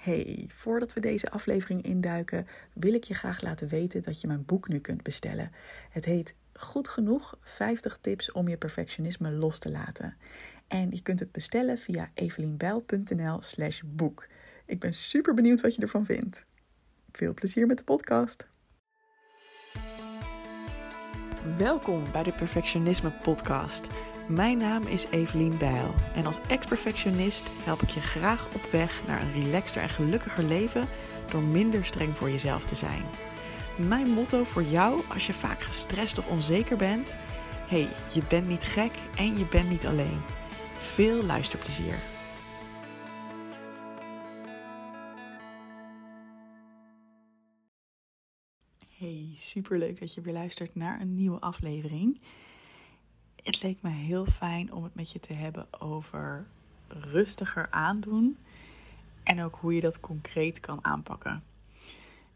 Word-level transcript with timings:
Hey, 0.00 0.44
voordat 0.48 0.92
we 0.92 1.00
deze 1.00 1.30
aflevering 1.30 1.82
induiken, 1.82 2.46
wil 2.72 2.94
ik 2.94 3.04
je 3.04 3.14
graag 3.14 3.42
laten 3.42 3.68
weten 3.68 4.02
dat 4.02 4.20
je 4.20 4.26
mijn 4.26 4.44
boek 4.44 4.68
nu 4.68 4.78
kunt 4.78 5.02
bestellen. 5.02 5.52
Het 5.90 6.04
heet 6.04 6.34
Goed 6.52 6.88
genoeg 6.88 7.38
50 7.40 7.98
tips 8.00 8.32
om 8.32 8.48
je 8.48 8.56
perfectionisme 8.56 9.30
los 9.30 9.58
te 9.58 9.70
laten. 9.70 10.16
En 10.68 10.90
je 10.90 11.02
kunt 11.02 11.20
het 11.20 11.32
bestellen 11.32 11.78
via 11.78 12.10
evelienbijl.nl/slash 12.14 13.80
boek. 13.86 14.26
Ik 14.66 14.80
ben 14.80 14.94
super 14.94 15.34
benieuwd 15.34 15.60
wat 15.60 15.74
je 15.74 15.82
ervan 15.82 16.04
vindt. 16.04 16.46
Veel 17.12 17.34
plezier 17.34 17.66
met 17.66 17.78
de 17.78 17.84
podcast. 17.84 18.46
Welkom 21.56 22.04
bij 22.12 22.22
de 22.22 22.32
Perfectionisme 22.32 23.10
Podcast. 23.10 23.86
Mijn 24.30 24.58
naam 24.58 24.82
is 24.82 25.06
Evelien 25.06 25.58
Bijl 25.58 25.94
en 26.14 26.26
als 26.26 26.38
ex-perfectionist 26.48 27.50
help 27.64 27.82
ik 27.82 27.88
je 27.88 28.00
graag 28.00 28.54
op 28.54 28.62
weg 28.70 29.06
naar 29.06 29.22
een 29.22 29.42
relaxter 29.42 29.82
en 29.82 29.88
gelukkiger 29.88 30.44
leven 30.44 30.88
door 31.30 31.42
minder 31.42 31.84
streng 31.84 32.16
voor 32.16 32.30
jezelf 32.30 32.64
te 32.64 32.74
zijn. 32.74 33.02
Mijn 33.76 34.10
motto 34.10 34.44
voor 34.44 34.62
jou 34.62 35.00
als 35.08 35.26
je 35.26 35.32
vaak 35.32 35.62
gestrest 35.62 36.18
of 36.18 36.26
onzeker 36.26 36.76
bent: 36.76 37.14
hey, 37.68 37.88
je 38.12 38.22
bent 38.28 38.46
niet 38.46 38.62
gek 38.62 38.92
en 39.16 39.38
je 39.38 39.46
bent 39.46 39.70
niet 39.70 39.86
alleen. 39.86 40.20
Veel 40.78 41.22
luisterplezier. 41.22 41.94
Hey, 48.98 49.34
superleuk 49.36 50.00
dat 50.00 50.14
je 50.14 50.20
weer 50.20 50.34
luistert 50.34 50.74
naar 50.74 51.00
een 51.00 51.14
nieuwe 51.14 51.40
aflevering. 51.40 52.20
Het 53.42 53.62
leek 53.62 53.82
me 53.82 53.90
heel 53.90 54.26
fijn 54.26 54.72
om 54.72 54.84
het 54.84 54.94
met 54.94 55.10
je 55.10 55.20
te 55.20 55.32
hebben 55.32 55.80
over 55.80 56.46
rustiger 56.88 57.70
aandoen 57.70 58.38
en 59.22 59.42
ook 59.42 59.56
hoe 59.56 59.74
je 59.74 59.80
dat 59.80 60.00
concreet 60.00 60.60
kan 60.60 60.84
aanpakken. 60.84 61.42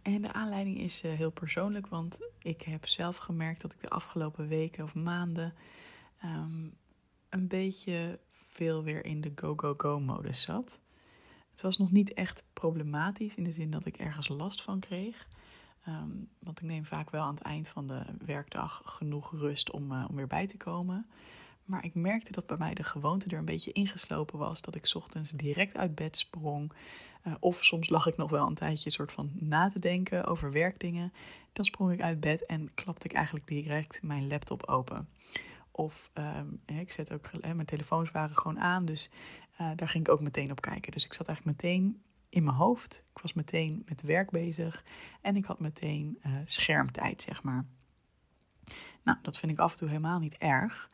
En 0.02 0.22
de 0.22 0.32
aanleiding 0.32 0.78
is 0.78 1.02
eh, 1.02 1.12
heel 1.12 1.30
persoonlijk, 1.30 1.87
want 1.87 2.18
ik 2.38 2.62
heb 2.62 2.87
zelf 2.87 3.16
gemerkt 3.16 3.60
dat 3.60 3.73
ik 3.73 3.80
de 3.80 3.88
afgelopen 3.88 4.48
weken 4.48 4.84
of 4.84 4.95
maanden 4.95 5.54
um, 6.24 6.74
een 7.29 7.48
beetje 7.48 8.18
veel 8.30 8.82
weer 8.82 9.04
in 9.04 9.20
de 9.20 9.32
go-go-go-modus 9.34 10.42
zat. 10.42 10.80
Het 11.51 11.62
was 11.62 11.79
nog 11.79 11.92
niet 11.92 12.12
echt 12.12 12.46
problematisch 12.52 13.34
in 13.34 13.45
de 13.45 13.52
zin 13.52 13.70
dat 13.70 13.86
ik 13.86 13.96
ergens 13.96 14.29
last 14.29 14.62
van 14.62 14.80
kreeg. 14.80 15.29
Ehm, 15.85 16.10
want 16.38 16.60
ik 16.60 16.66
neem 16.66 16.85
vaak 16.85 17.10
wel 17.10 17.23
aan 17.23 17.35
het 17.35 17.43
eind 17.43 17.68
van 17.68 17.87
de 17.87 18.02
werkdag 18.24 18.82
genoeg 18.85 19.30
rust 19.30 19.71
om, 19.71 19.93
uh, 19.93 20.04
om 20.09 20.16
weer 20.16 20.26
bij 20.26 20.46
te 20.46 20.57
komen. 20.57 21.07
Maar 21.65 21.85
ik 21.85 21.95
merkte 21.95 22.32
dat 22.32 22.46
bij 22.46 22.57
mij 22.57 22.74
de 22.74 22.82
gewoonte 22.82 23.29
er 23.29 23.38
een 23.38 23.45
beetje 23.45 23.73
ingeslopen 23.73 24.38
was. 24.38 24.63
Dat 24.63 24.74
ik 24.74 24.91
ochtends 24.95 25.30
direct 25.30 25.76
uit 25.76 25.95
bed 25.95 26.16
sprong. 26.16 26.73
Uh, 27.26 27.35
of 27.41 27.65
soms 27.65 27.88
lag 27.88 28.07
ik 28.07 28.16
nog 28.16 28.30
wel 28.30 28.46
een 28.46 28.54
tijdje 28.54 28.91
soort 28.91 29.13
van 29.13 29.30
na 29.35 29.71
te 29.71 29.79
denken 29.79 30.24
over 30.26 30.52
werkdingen. 30.52 31.13
Dan 31.52 31.65
sprong 31.65 31.93
ik 31.93 32.01
uit 32.01 32.21
bed 32.21 32.46
en 32.46 32.74
klapte 32.74 33.09
ik 33.09 33.13
eigenlijk 33.13 33.46
direct 33.46 34.02
mijn 34.02 34.26
laptop 34.26 34.66
open. 34.66 35.09
Of 35.71 36.10
um, 36.15 36.60
ik 36.66 36.93
zet 36.93 37.13
ook, 37.13 37.30
mijn 37.43 37.65
telefoons 37.65 38.10
waren 38.10 38.37
gewoon 38.37 38.60
aan, 38.60 38.85
dus 38.85 39.10
uh, 39.60 39.71
daar 39.76 39.88
ging 39.88 40.07
ik 40.07 40.13
ook 40.13 40.21
meteen 40.21 40.51
op 40.51 40.60
kijken. 40.60 40.93
Dus 40.93 41.04
ik 41.04 41.15
zat 41.15 41.26
eigenlijk 41.26 41.63
meteen 41.63 42.02
in 42.35 42.45
mijn 42.45 42.57
hoofd. 42.57 43.04
Ik 43.15 43.23
was 43.23 43.32
meteen 43.32 43.82
met 43.87 44.02
werk 44.02 44.30
bezig 44.30 44.85
en 45.21 45.37
ik 45.37 45.45
had 45.45 45.60
meteen 45.60 46.18
uh, 46.27 46.32
schermtijd, 46.45 47.23
zeg 47.23 47.43
maar. 47.43 47.65
Nou, 49.02 49.18
dat 49.23 49.38
vind 49.38 49.52
ik 49.52 49.59
af 49.59 49.73
en 49.73 49.79
toe 49.79 49.88
helemaal 49.88 50.18
niet 50.18 50.37
erg. 50.37 50.91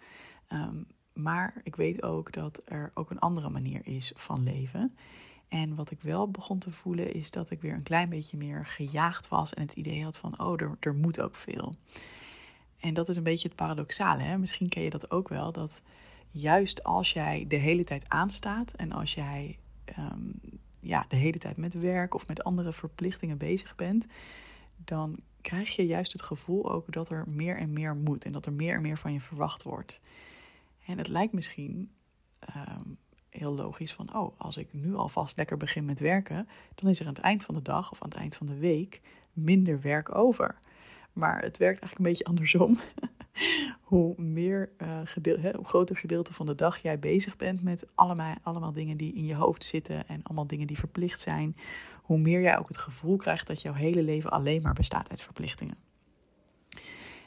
Um, 0.53 0.87
maar 1.13 1.61
ik 1.63 1.77
weet 1.77 2.03
ook 2.03 2.33
dat 2.33 2.61
er 2.65 2.91
ook 2.95 3.11
een 3.11 3.19
andere 3.19 3.49
manier 3.49 3.87
is 3.87 4.13
van 4.17 4.43
leven. 4.43 4.97
En 5.49 5.75
wat 5.75 5.91
ik 5.91 6.03
wel 6.03 6.31
begon 6.31 6.59
te 6.59 6.71
voelen 6.71 7.13
is 7.13 7.31
dat 7.31 7.51
ik 7.51 7.61
weer 7.61 7.75
een 7.75 7.83
klein 7.83 8.09
beetje 8.09 8.37
meer 8.37 8.67
gejaagd 8.67 9.29
was 9.29 9.55
en 9.55 9.63
het 9.63 9.73
idee 9.73 10.05
had 10.05 10.19
van, 10.19 10.41
oh, 10.41 10.61
er, 10.61 10.77
er 10.81 10.95
moet 10.95 11.21
ook 11.21 11.35
veel. 11.35 11.75
En 12.79 12.95
dat 12.95 13.09
is 13.09 13.17
een 13.17 13.23
beetje 13.23 13.49
het 13.49 13.57
paradoxale. 13.57 14.23
Hè? 14.23 14.39
Misschien 14.39 14.69
ken 14.69 14.83
je 14.83 14.91
dat 14.91 15.11
ook 15.11 15.29
wel, 15.29 15.53
dat 15.53 15.83
juist 16.31 16.85
als 16.85 17.13
jij 17.13 17.45
de 17.49 17.57
hele 17.57 17.85
tijd 17.85 18.09
aanstaat 18.09 18.73
en 18.73 18.93
als 18.93 19.15
jij 19.15 19.59
um, 19.99 20.41
ja, 20.81 21.05
de 21.09 21.17
hele 21.17 21.39
tijd 21.39 21.57
met 21.57 21.75
werk 21.75 22.15
of 22.15 22.29
met 22.29 22.45
andere 22.45 22.73
verplichtingen 22.73 23.39
bezig 23.39 23.75
bent, 23.75 24.07
dan 24.77 25.19
krijg 25.41 25.77
je 25.77 25.87
juist 25.87 26.13
het 26.13 26.23
gevoel 26.23 26.73
ook 26.73 26.93
dat 26.93 27.11
er 27.11 27.25
meer 27.29 27.57
en 27.57 27.73
meer 27.73 27.97
moet 27.97 28.25
en 28.25 28.33
dat 28.33 28.47
er 28.47 28.53
meer 28.53 28.75
en 28.75 28.83
meer 28.83 28.99
van 28.99 29.13
je 29.13 29.21
verwacht 29.21 29.63
wordt. 29.63 30.01
En 30.87 30.99
het 30.99 31.09
lijkt 31.09 31.33
misschien 31.33 31.91
um, 32.57 32.99
heel 33.29 33.55
logisch 33.55 33.93
van, 33.93 34.15
oh, 34.15 34.41
als 34.41 34.57
ik 34.57 34.69
nu 34.73 34.95
alvast 34.95 35.37
lekker 35.37 35.57
begin 35.57 35.85
met 35.85 36.01
werken, 36.01 36.49
dan 36.75 36.91
is 36.91 37.01
er 37.01 37.07
aan 37.07 37.15
het 37.15 37.23
eind 37.23 37.45
van 37.45 37.55
de 37.55 37.63
dag 37.63 37.93
of 37.93 38.03
aan 38.03 38.09
het 38.09 38.19
eind 38.19 38.37
van 38.37 38.47
de 38.47 38.59
week 38.59 39.01
minder 39.33 39.81
werk 39.81 40.15
over. 40.15 40.59
Maar 41.13 41.43
het 41.43 41.57
werkt 41.57 41.81
eigenlijk 41.81 41.99
een 41.99 42.05
beetje 42.05 42.25
andersom. 42.25 42.79
hoe 43.91 44.21
meer 44.21 44.71
uh, 44.79 45.55
hoe 45.55 45.65
groter 45.65 45.97
gedeelte 45.97 46.33
van 46.33 46.47
de 46.47 46.55
dag 46.55 46.79
jij 46.79 46.99
bezig 46.99 47.37
bent 47.37 47.63
met 47.63 47.87
allemaal, 47.95 48.35
allemaal 48.43 48.73
dingen 48.73 48.97
die 48.97 49.15
in 49.15 49.25
je 49.25 49.35
hoofd 49.35 49.65
zitten 49.65 50.09
en 50.09 50.23
allemaal 50.23 50.47
dingen 50.47 50.67
die 50.67 50.79
verplicht 50.79 51.21
zijn, 51.21 51.57
hoe 52.03 52.19
meer 52.19 52.41
jij 52.41 52.59
ook 52.59 52.69
het 52.69 52.79
gevoel 52.79 53.17
krijgt 53.17 53.47
dat 53.47 53.63
jouw 53.63 53.73
hele 53.73 54.03
leven 54.03 54.31
alleen 54.31 54.63
maar 54.63 54.75
bestaat 54.75 55.11
uit 55.11 55.23
verplichtingen. 55.23 55.77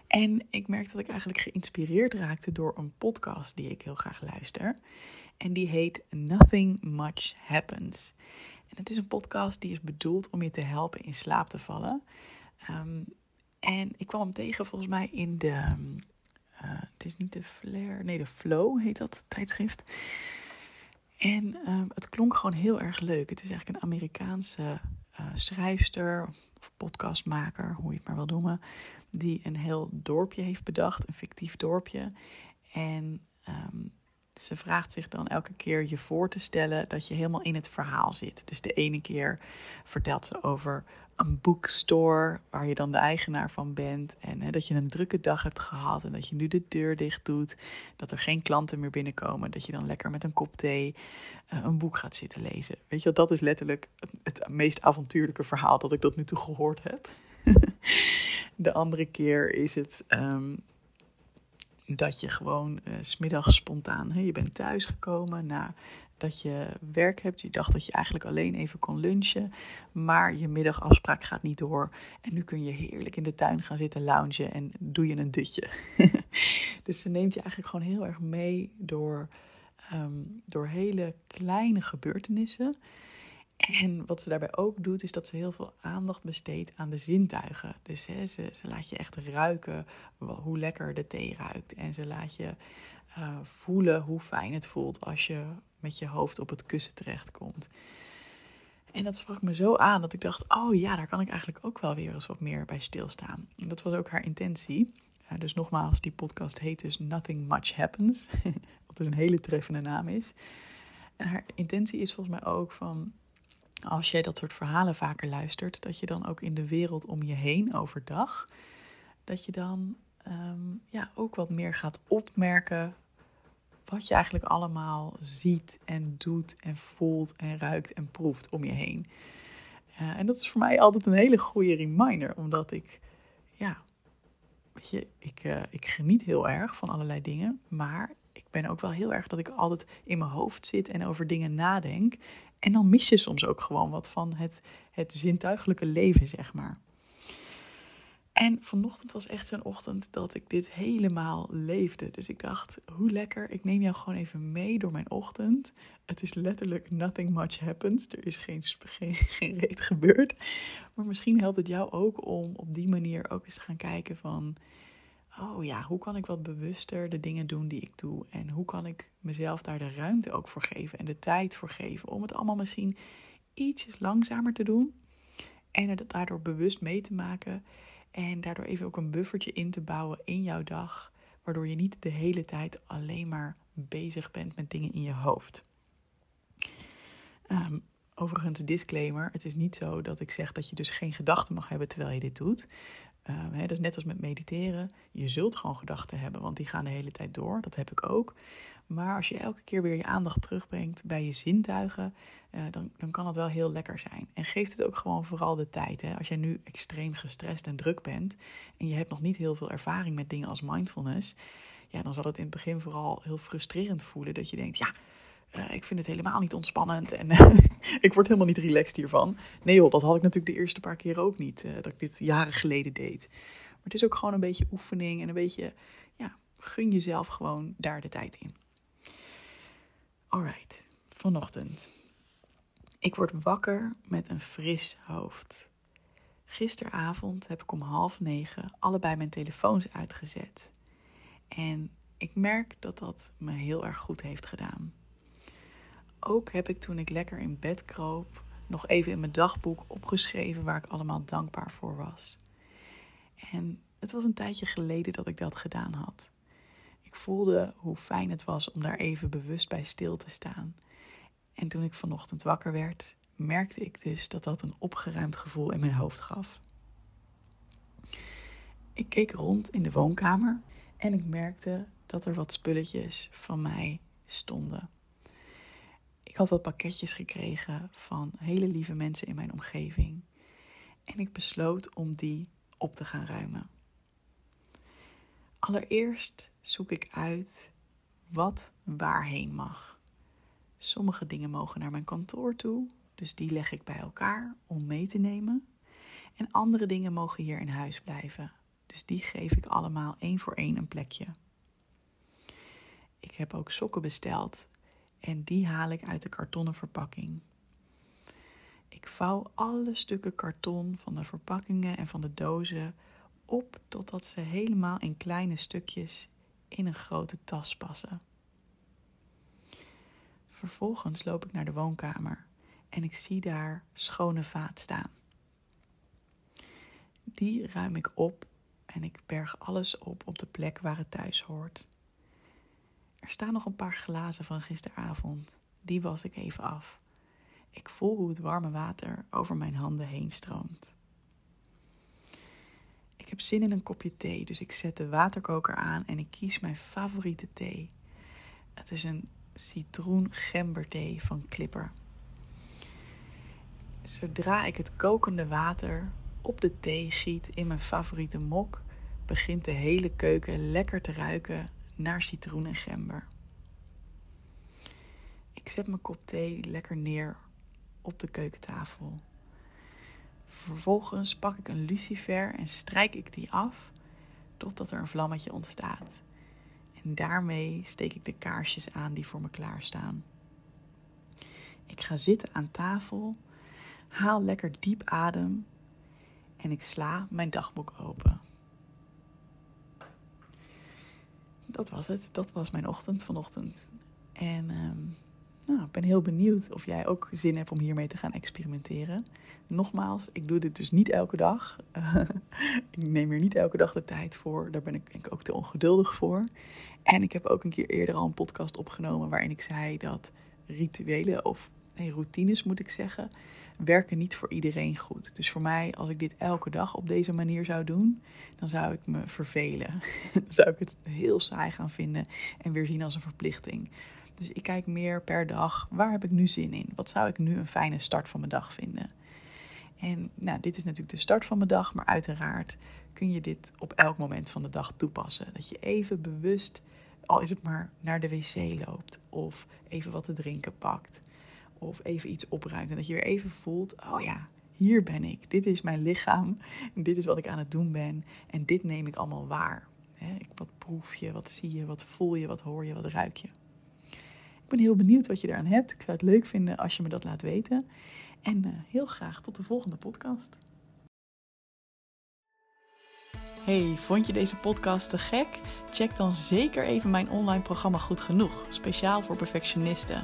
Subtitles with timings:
[0.07, 4.22] En ik merkte dat ik eigenlijk geïnspireerd raakte door een podcast die ik heel graag
[4.22, 4.75] luister.
[5.38, 8.13] En die heet Nothing Much Happens.
[8.69, 11.59] En het is een podcast die is bedoeld om je te helpen in slaap te
[11.59, 12.03] vallen.
[12.69, 13.06] Um,
[13.63, 15.66] en ik kwam hem tegen volgens mij in de.
[17.03, 19.91] Het is niet de Flair, nee, de Flow heet dat tijdschrift.
[21.18, 23.30] En um, het klonk gewoon heel erg leuk.
[23.30, 24.80] Het is eigenlijk een Amerikaanse
[25.19, 26.28] uh, schrijfster
[26.59, 28.62] of podcastmaker, hoe je het maar wil noemen,
[29.09, 32.12] die een heel dorpje heeft bedacht, een fictief dorpje.
[32.72, 33.92] En um,
[34.34, 37.69] ze vraagt zich dan elke keer je voor te stellen dat je helemaal in het
[37.69, 38.42] verhaal zit.
[38.46, 39.40] Dus de ene keer
[39.84, 40.84] vertelt ze over
[41.16, 44.16] een boekstore waar je dan de eigenaar van bent.
[44.19, 46.96] En hè, dat je een drukke dag hebt gehad en dat je nu de deur
[46.96, 47.57] dicht doet.
[47.96, 49.51] Dat er geen klanten meer binnenkomen.
[49.51, 50.96] Dat je dan lekker met een kop thee
[51.53, 52.75] uh, een boek gaat zitten lezen.
[52.88, 53.90] Weet je, dat is letterlijk
[54.24, 57.09] het meest avontuurlijke verhaal dat ik tot nu toe gehoord heb.
[58.56, 60.63] de andere keer is het um,
[61.85, 65.74] dat je gewoon uh, smiddags spontaan, hè, je bent thuisgekomen na
[66.18, 67.41] dat je werk hebt.
[67.41, 69.51] Je dacht dat je eigenlijk alleen even kon lunchen,
[69.91, 71.90] maar je middagafspraak gaat niet door.
[72.22, 75.31] En nu kun je heerlijk in de tuin gaan zitten loungen en doe je een
[75.31, 75.69] dutje.
[76.84, 79.28] dus ze neemt je eigenlijk gewoon heel erg mee door,
[79.94, 82.75] um, door hele kleine gebeurtenissen.
[83.57, 86.98] En wat ze daarbij ook doet, is dat ze heel veel aandacht besteedt aan de
[86.98, 87.75] zintuigen.
[87.81, 89.86] Dus hè, ze, ze laat je echt ruiken
[90.18, 91.74] hoe lekker de thee ruikt.
[91.74, 92.56] En ze laat je
[93.18, 95.44] uh, voelen hoe fijn het voelt als je
[95.83, 97.68] met je hoofd op het kussen terechtkomt.
[98.91, 101.65] En dat sprak me zo aan dat ik dacht: oh ja, daar kan ik eigenlijk
[101.65, 103.47] ook wel weer eens wat meer bij stilstaan.
[103.57, 104.94] En dat was ook haar intentie.
[105.31, 108.30] Uh, dus nogmaals, die podcast heet dus Nothing Much Happens.
[108.88, 110.33] wat dus een hele treffende naam is.
[111.15, 113.12] En haar intentie is volgens mij ook van
[113.83, 117.24] als jij dat soort verhalen vaker luistert, dat je dan ook in de wereld om
[117.24, 118.47] je heen overdag,
[119.24, 119.95] dat je dan
[120.27, 122.95] um, ja, ook wat meer gaat opmerken
[123.85, 128.71] wat je eigenlijk allemaal ziet en doet en voelt en ruikt en proeft om je
[128.71, 129.07] heen.
[130.01, 133.00] Uh, en dat is voor mij altijd een hele goede reminder, omdat ik,
[133.51, 133.77] ja,
[134.74, 138.81] weet je, ik, uh, ik geniet heel erg van allerlei dingen, maar ik ben ook
[138.81, 142.15] wel heel erg dat ik altijd in mijn hoofd zit en over dingen nadenk.
[142.59, 146.77] En dan mis je soms ook gewoon wat van het, het zintuigelijke leven, zeg maar.
[148.33, 152.12] En vanochtend was echt zo'n ochtend dat ik dit helemaal leefde.
[152.12, 155.74] Dus ik dacht, hoe lekker, ik neem jou gewoon even mee door mijn ochtend.
[156.06, 158.07] Het is letterlijk nothing much happens.
[158.07, 158.62] Er is geen,
[159.39, 160.33] geen, reet gebeurd.
[160.94, 164.18] Maar misschien helpt het jou ook om op die manier ook eens te gaan kijken
[164.18, 164.56] van...
[165.39, 168.25] Oh ja, hoe kan ik wat bewuster de dingen doen die ik doe?
[168.30, 171.69] En hoe kan ik mezelf daar de ruimte ook voor geven en de tijd voor
[171.69, 172.97] geven om het allemaal misschien
[173.53, 174.94] ietsjes langzamer te doen
[175.71, 177.63] en het daardoor bewust mee te maken
[178.13, 181.12] en daardoor even ook een buffertje in te bouwen in jouw dag,
[181.44, 185.65] waardoor je niet de hele tijd alleen maar bezig bent met dingen in je hoofd.
[187.48, 187.83] Um,
[188.15, 191.69] overigens, disclaimer: het is niet zo dat ik zeg dat je dus geen gedachten mag
[191.69, 192.68] hebben terwijl je dit doet.
[193.30, 194.90] Um, dat is net als met mediteren.
[195.12, 197.62] Je zult gewoon gedachten hebben, want die gaan de hele tijd door.
[197.62, 198.34] Dat heb ik ook.
[198.88, 202.14] Maar als je elke keer weer je aandacht terugbrengt bij je zintuigen,
[202.52, 204.28] uh, dan, dan kan het wel heel lekker zijn.
[204.34, 206.02] En geeft het ook gewoon vooral de tijd.
[206.02, 206.18] Hè?
[206.18, 208.36] Als jij nu extreem gestrest en druk bent
[208.78, 211.36] en je hebt nog niet heel veel ervaring met dingen als mindfulness,
[211.88, 214.94] ja, dan zal het in het begin vooral heel frustrerend voelen dat je denkt, ja,
[215.56, 217.30] uh, ik vind het helemaal niet ontspannend en
[218.08, 219.38] ik word helemaal niet relaxed hiervan.
[219.64, 222.00] Nee joh, dat had ik natuurlijk de eerste paar keer ook niet, uh, dat ik
[222.00, 223.28] dit jaren geleden deed.
[223.30, 225.74] Maar het is ook gewoon een beetje oefening en een beetje,
[226.16, 228.56] ja, gun jezelf gewoon daar de tijd in.
[230.28, 231.96] Alright, vanochtend.
[233.00, 235.70] Ik word wakker met een fris hoofd.
[236.46, 240.72] Gisteravond heb ik om half negen allebei mijn telefoons uitgezet.
[241.48, 244.94] En ik merk dat dat me heel erg goed heeft gedaan.
[246.25, 250.64] Ook heb ik toen ik lekker in bed kroop nog even in mijn dagboek opgeschreven
[250.64, 252.38] waar ik allemaal dankbaar voor was.
[253.52, 256.31] En het was een tijdje geleden dat ik dat gedaan had.
[257.02, 260.75] Ik voelde hoe fijn het was om daar even bewust bij stil te staan.
[261.54, 265.80] En toen ik vanochtend wakker werd, merkte ik dus dat dat een opgeruimd gevoel in
[265.80, 266.62] mijn hoofd gaf.
[268.94, 270.62] Ik keek rond in de woonkamer
[270.98, 274.90] en ik merkte dat er wat spulletjes van mij stonden.
[276.33, 280.21] Ik had wat pakketjes gekregen van hele lieve mensen in mijn omgeving.
[281.03, 282.45] En ik besloot om die
[282.77, 283.69] op te gaan ruimen.
[285.59, 287.71] Allereerst zoek ik uit
[288.27, 290.00] wat waarheen mag.
[290.77, 295.07] Sommige dingen mogen naar mijn kantoor toe, dus die leg ik bij elkaar om mee
[295.07, 295.68] te nemen.
[296.35, 298.51] En andere dingen mogen hier in huis blijven,
[298.85, 301.25] dus die geef ik allemaal één voor één een plekje.
[303.19, 304.65] Ik heb ook sokken besteld
[305.25, 307.40] en die haal ik uit de kartonnen verpakking.
[308.88, 312.96] Ik vouw alle stukken karton van de verpakkingen en van de dozen
[313.46, 316.30] op totdat ze helemaal in kleine stukjes
[316.68, 318.22] in een grote tas passen.
[320.50, 322.46] Vervolgens loop ik naar de woonkamer
[322.90, 325.12] en ik zie daar schone vaat staan.
[327.24, 328.46] Die ruim ik op
[328.86, 331.88] en ik berg alles op op de plek waar het thuis hoort.
[333.24, 335.58] Er staan nog een paar glazen van gisteravond.
[335.81, 337.00] Die was ik even af.
[337.70, 340.94] Ik voel hoe het warme water over mijn handen heen stroomt.
[343.16, 346.28] Ik heb zin in een kopje thee, dus ik zet de waterkoker aan en ik
[346.30, 347.90] kies mijn favoriete thee.
[348.74, 351.92] Het is een citroen-gemberthee van Clipper.
[354.04, 358.81] Zodra ik het kokende water op de thee giet in mijn favoriete mok,
[359.26, 363.28] begint de hele keuken lekker te ruiken naar citroen en gember.
[365.54, 367.38] Ik zet mijn kop thee lekker neer
[368.02, 369.19] op de keukentafel.
[370.47, 373.92] Vervolgens pak ik een lucifer en strijk ik die af
[374.57, 376.21] totdat er een vlammetje ontstaat.
[377.04, 380.23] En daarmee steek ik de kaarsjes aan die voor me klaarstaan.
[381.85, 383.35] Ik ga zitten aan tafel,
[384.07, 385.66] haal lekker diep adem
[386.57, 388.42] en ik sla mijn dagboek open.
[391.73, 392.30] Dat was het.
[392.31, 393.85] Dat was mijn ochtend vanochtend.
[394.33, 395.15] En um,
[395.65, 399.25] nou, ik ben heel benieuwd of jij ook zin hebt om hiermee te gaan experimenteren.
[399.68, 401.77] Nogmaals, ik doe dit dus niet elke dag.
[402.97, 404.71] ik neem hier niet elke dag de tijd voor.
[404.71, 406.44] Daar ben ik denk ik ook te ongeduldig voor.
[407.03, 410.31] En ik heb ook een keer eerder al een podcast opgenomen waarin ik zei dat
[410.65, 413.30] rituelen of routines moet ik zeggen,
[413.77, 415.31] werken niet voor iedereen goed.
[415.33, 418.21] Dus voor mij, als ik dit elke dag op deze manier zou doen,
[418.56, 420.01] dan zou ik me vervelen.
[420.33, 422.25] dan zou ik het heel saai gaan vinden
[422.61, 423.89] en weer zien als een verplichting.
[424.35, 426.89] Dus ik kijk meer per dag, waar heb ik nu zin in?
[426.95, 429.11] Wat zou ik nu een fijne start van mijn dag vinden?
[429.99, 432.77] En nou, dit is natuurlijk de start van mijn dag, maar uiteraard
[433.13, 435.47] kun je dit op elk moment van de dag toepassen.
[435.53, 436.81] Dat je even bewust,
[437.25, 441.21] al is het maar naar de wc loopt, of even wat te drinken pakt,
[441.83, 442.90] of even iets opruimt.
[442.90, 445.49] En dat je weer even voelt, oh ja, hier ben ik.
[445.49, 446.57] Dit is mijn lichaam.
[446.94, 448.23] Dit is wat ik aan het doen ben.
[448.49, 449.87] En dit neem ik allemaal waar.
[450.56, 453.47] Wat proef je, wat zie je, wat voel je, wat hoor je, wat ruik je.
[454.63, 455.92] Ik ben heel benieuwd wat je eraan hebt.
[455.92, 457.85] Ik zou het leuk vinden als je me dat laat weten.
[458.42, 460.57] En uh, heel graag tot de volgende podcast.
[463.63, 465.47] Hey, vond je deze podcast te gek?
[465.92, 470.23] Check dan zeker even mijn online programma Goed Genoeg, speciaal voor perfectionisten.